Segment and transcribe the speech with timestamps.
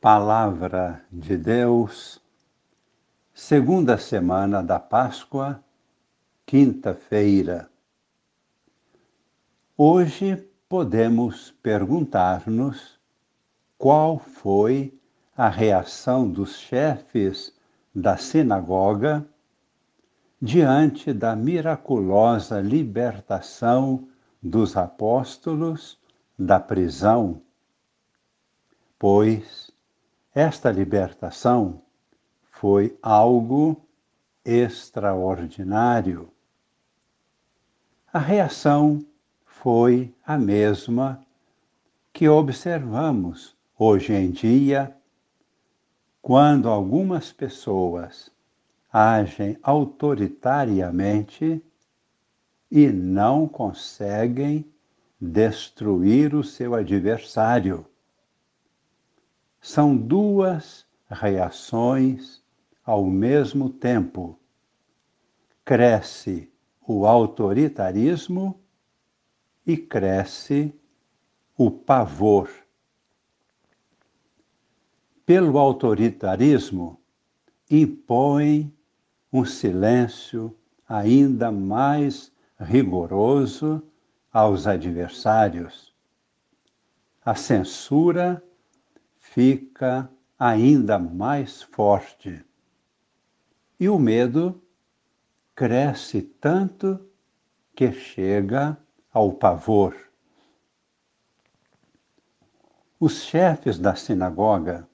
[0.00, 2.22] Palavra de Deus,
[3.34, 5.62] segunda semana da Páscoa,
[6.46, 7.68] quinta-feira.
[9.76, 12.98] Hoje podemos perguntar-nos
[13.76, 14.98] qual foi
[15.36, 17.54] a reação dos chefes
[17.94, 19.28] da sinagoga
[20.40, 24.08] diante da miraculosa libertação
[24.42, 26.00] dos apóstolos
[26.38, 27.42] da prisão,
[28.98, 29.69] pois
[30.34, 31.82] esta libertação
[32.50, 33.80] foi algo
[34.44, 36.30] extraordinário.
[38.12, 39.04] A reação
[39.44, 41.20] foi a mesma
[42.12, 44.94] que observamos hoje em dia
[46.22, 48.30] quando algumas pessoas
[48.92, 51.62] agem autoritariamente
[52.70, 54.70] e não conseguem
[55.20, 57.86] destruir o seu adversário
[59.70, 62.42] são duas reações
[62.84, 64.36] ao mesmo tempo.
[65.64, 66.52] Cresce
[66.84, 68.60] o autoritarismo
[69.64, 70.74] e cresce
[71.56, 72.50] o pavor.
[75.24, 77.00] Pelo autoritarismo,
[77.70, 78.74] impõe
[79.32, 80.52] um silêncio
[80.88, 83.80] ainda mais rigoroso
[84.32, 85.94] aos adversários.
[87.24, 88.42] A censura
[89.32, 92.44] fica ainda mais forte.
[93.78, 94.60] E o medo
[95.54, 97.08] cresce tanto
[97.74, 98.76] que chega
[99.12, 99.96] ao pavor.
[102.98, 104.88] Os chefes da sinagoga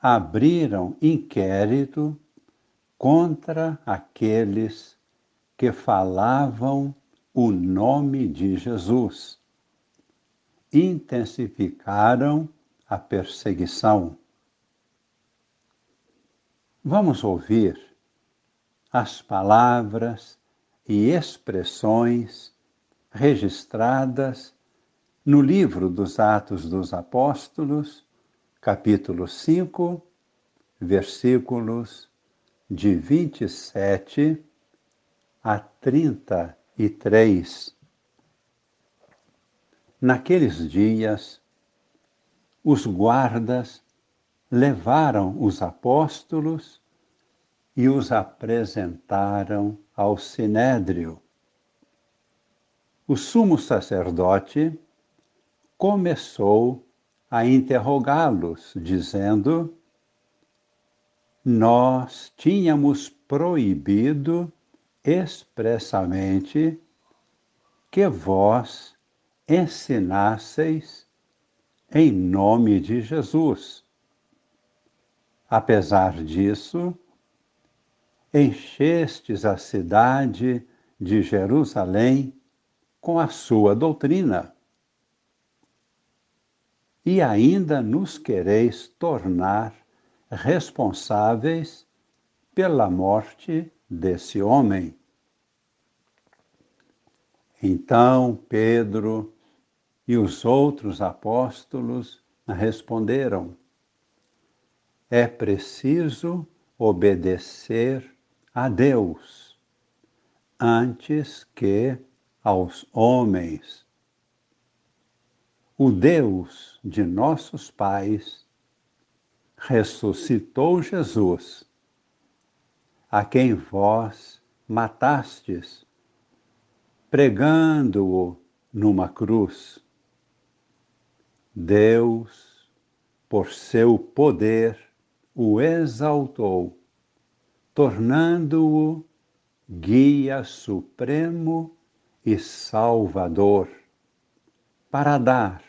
[0.00, 2.18] abriram inquérito
[2.96, 4.96] contra aqueles
[5.56, 6.94] que falavam
[7.34, 9.38] o nome de Jesus.
[10.72, 12.48] Intensificaram
[12.90, 14.18] a perseguição.
[16.84, 17.80] Vamos ouvir
[18.92, 20.36] as palavras
[20.88, 22.52] e expressões
[23.12, 24.52] registradas
[25.24, 28.04] no livro dos Atos dos Apóstolos,
[28.60, 30.04] capítulo 5,
[30.80, 32.10] versículos
[32.68, 34.44] de 27
[35.44, 37.76] a 33.
[40.00, 41.39] Naqueles dias,
[42.62, 43.82] os guardas
[44.50, 46.80] levaram os apóstolos
[47.76, 51.20] e os apresentaram ao sinédrio.
[53.06, 54.78] O sumo sacerdote
[55.78, 56.86] começou
[57.30, 59.74] a interrogá-los, dizendo:
[61.44, 64.52] Nós tínhamos proibido
[65.02, 66.78] expressamente
[67.90, 68.94] que vós
[69.48, 71.09] ensinasseis
[71.92, 73.84] em nome de Jesus.
[75.48, 76.96] Apesar disso,
[78.32, 80.64] enchestes a cidade
[81.00, 82.32] de Jerusalém
[83.00, 84.54] com a sua doutrina.
[87.04, 89.74] E ainda nos quereis tornar
[90.30, 91.86] responsáveis
[92.54, 94.94] pela morte desse homem.
[97.60, 99.34] Então Pedro
[100.10, 103.56] e os outros apóstolos responderam:
[105.08, 106.44] É preciso
[106.76, 108.12] obedecer
[108.52, 109.56] a Deus
[110.58, 111.96] antes que
[112.42, 113.86] aos homens.
[115.78, 118.44] O Deus de nossos pais
[119.56, 121.64] ressuscitou Jesus,
[123.08, 125.86] a quem vós matastes,
[127.08, 128.36] pregando-o
[128.72, 129.80] numa cruz.
[131.60, 132.70] Deus,
[133.28, 134.78] por seu poder,
[135.34, 136.78] o exaltou,
[137.74, 139.04] tornando-o
[139.68, 141.76] guia supremo
[142.24, 143.68] e salvador,
[144.90, 145.62] para dar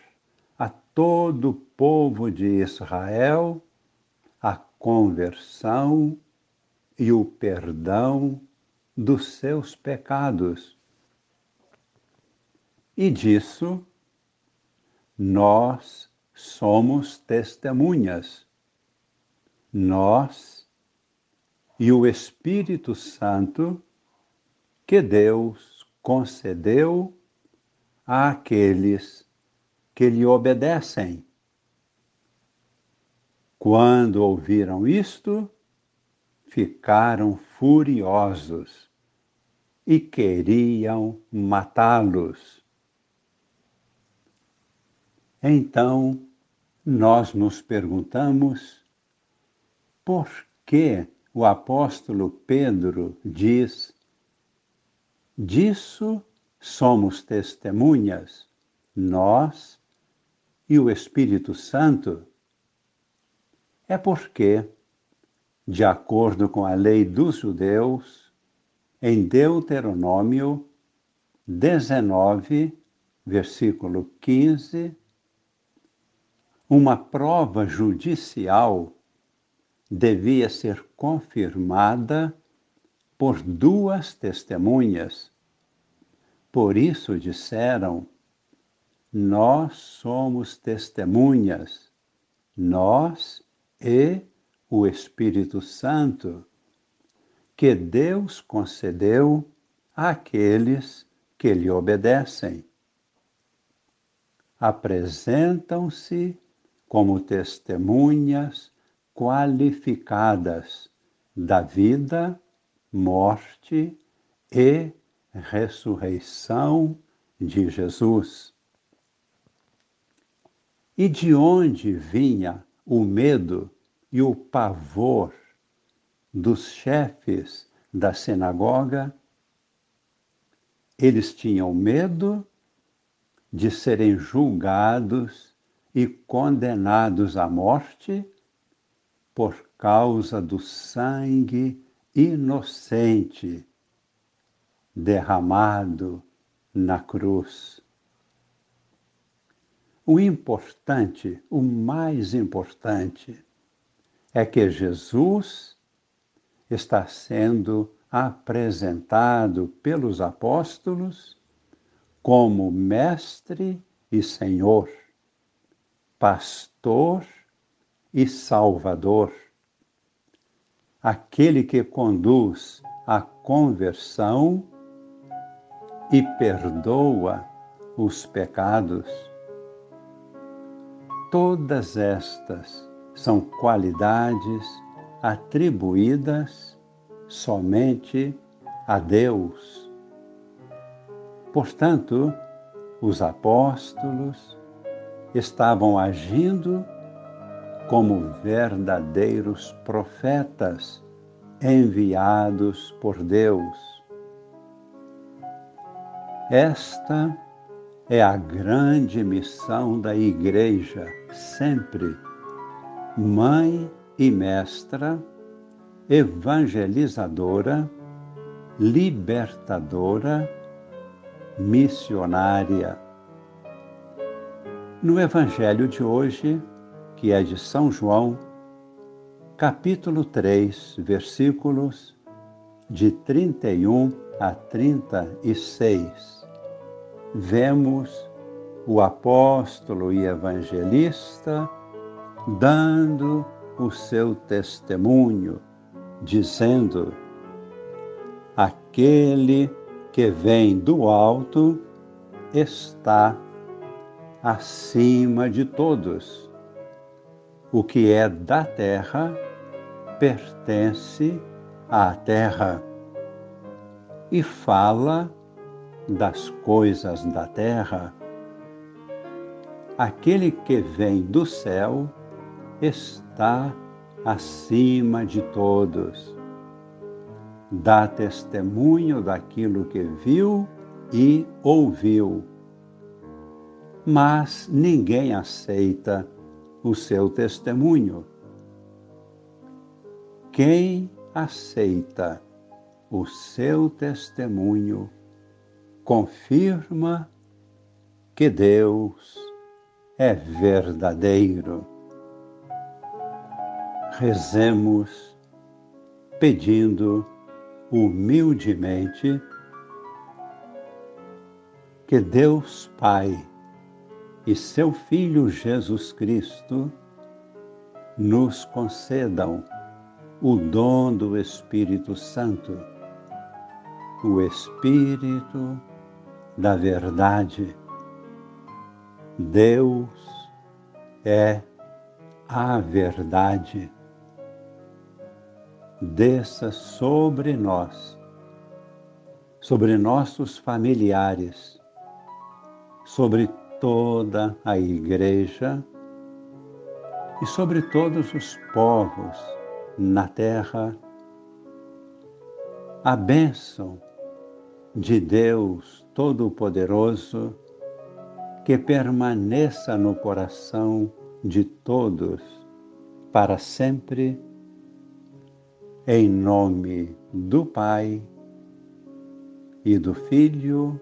[0.58, 3.62] a todo o povo de Israel
[4.42, 6.18] a conversão
[6.98, 8.42] e o perdão
[8.96, 10.78] dos seus pecados.
[12.96, 13.86] E disso
[15.24, 18.48] nós somos testemunhas.
[19.72, 20.68] Nós
[21.80, 23.80] e o Espírito Santo
[24.84, 27.16] que Deus concedeu
[28.04, 29.24] àqueles
[29.94, 31.24] que lhe obedecem.
[33.60, 35.48] Quando ouviram isto,
[36.48, 38.90] ficaram furiosos
[39.86, 42.61] e queriam matá-los.
[45.44, 46.20] Então
[46.86, 48.86] nós nos perguntamos
[50.06, 50.30] por
[50.66, 53.94] que o apóstolo Pedro diz:
[55.38, 56.24] Disso
[56.60, 58.48] somos testemunhas,
[58.96, 59.80] nós
[60.70, 62.26] e o Espírito Santo?
[63.88, 64.64] É porque,
[65.68, 68.32] de acordo com a lei dos judeus,
[69.02, 70.70] em Deuteronômio
[71.48, 72.78] 19,
[73.26, 74.96] versículo 15,
[76.74, 78.94] uma prova judicial
[79.92, 82.34] devia ser confirmada
[83.18, 85.30] por duas testemunhas.
[86.50, 88.08] Por isso disseram:
[89.12, 91.92] Nós somos testemunhas,
[92.56, 93.44] nós
[93.82, 94.22] e
[94.70, 96.46] o Espírito Santo,
[97.54, 99.46] que Deus concedeu
[99.94, 101.06] àqueles
[101.38, 102.64] que lhe obedecem.
[104.58, 106.40] Apresentam-se
[106.92, 108.70] como testemunhas
[109.14, 110.90] qualificadas
[111.34, 112.38] da vida,
[112.92, 113.98] morte
[114.52, 114.92] e
[115.34, 116.98] ressurreição
[117.40, 118.54] de Jesus.
[120.98, 123.72] E de onde vinha o medo
[124.12, 125.34] e o pavor
[126.34, 129.16] dos chefes da sinagoga?
[131.00, 132.46] Eles tinham medo
[133.50, 135.51] de serem julgados
[135.94, 138.26] e condenados à morte
[139.34, 141.84] por causa do sangue
[142.16, 143.66] inocente
[144.96, 146.22] derramado
[146.74, 147.82] na cruz.
[150.06, 153.44] O importante, o mais importante,
[154.34, 155.78] é que Jesus
[156.70, 161.38] está sendo apresentado pelos apóstolos
[162.22, 164.90] como Mestre e Senhor,
[166.22, 167.26] Pastor
[168.14, 169.34] e Salvador,
[171.02, 174.64] aquele que conduz a conversão
[176.12, 177.44] e perdoa
[177.98, 179.10] os pecados.
[181.32, 184.70] Todas estas são qualidades
[185.24, 186.80] atribuídas
[187.28, 188.40] somente
[188.86, 189.92] a Deus.
[191.52, 192.32] Portanto,
[193.02, 194.61] os apóstolos
[195.34, 196.86] estavam agindo
[197.88, 201.04] como verdadeiros profetas
[201.62, 203.78] enviados por Deus.
[206.50, 207.38] Esta
[208.10, 212.18] é a grande missão da Igreja, sempre
[213.18, 215.18] mãe e mestra,
[216.10, 217.90] evangelizadora,
[218.80, 220.50] libertadora,
[221.58, 223.01] missionária.
[225.04, 226.62] No Evangelho de hoje,
[227.16, 228.38] que é de São João,
[229.58, 232.16] capítulo 3, versículos
[232.88, 236.48] de 31 a 36.
[237.34, 238.30] Vemos
[238.86, 241.68] o apóstolo e evangelista
[242.60, 243.44] dando
[243.80, 245.60] o seu testemunho,
[246.22, 247.12] dizendo:
[248.56, 249.68] Aquele
[250.12, 251.82] que vem do alto
[252.54, 253.36] está
[254.44, 256.50] acima de todos
[257.72, 259.36] o que é da terra
[260.20, 261.40] pertence
[261.90, 262.82] à terra
[264.32, 265.32] e fala
[266.08, 268.14] das coisas da terra.
[269.98, 272.10] Aquele que vem do céu
[272.82, 273.74] está
[274.26, 276.36] acima de todos.
[277.72, 280.68] Dá testemunho daquilo que viu
[281.14, 282.51] e ouviu.
[284.06, 286.28] Mas ninguém aceita
[286.84, 288.26] o seu testemunho.
[290.52, 292.42] Quem aceita
[293.10, 295.10] o seu testemunho
[296.04, 297.30] confirma
[298.36, 299.38] que Deus
[300.18, 301.86] é verdadeiro.
[304.14, 305.38] Rezemos
[306.40, 307.26] pedindo
[307.92, 309.42] humildemente
[312.08, 313.51] que Deus Pai
[314.46, 316.92] e seu Filho Jesus Cristo
[318.18, 319.64] nos concedam
[320.42, 322.78] o dom do Espírito Santo,
[324.24, 325.80] o Espírito
[326.58, 327.76] da Verdade.
[329.38, 330.10] Deus
[331.24, 331.62] é
[332.48, 333.92] a verdade.
[336.02, 338.18] Desça sobre nós,
[339.60, 341.80] sobre nossos familiares,
[343.06, 343.48] sobre
[343.82, 345.84] toda a Igreja
[347.42, 349.38] e sobre todos os povos
[349.98, 350.96] na terra.
[353.04, 354.00] A bênção
[354.96, 357.56] de Deus Todo-Poderoso
[358.64, 361.12] que permaneça no coração
[361.44, 362.40] de todos
[363.32, 364.40] para sempre,
[366.06, 368.22] em nome do Pai
[369.84, 371.02] e do Filho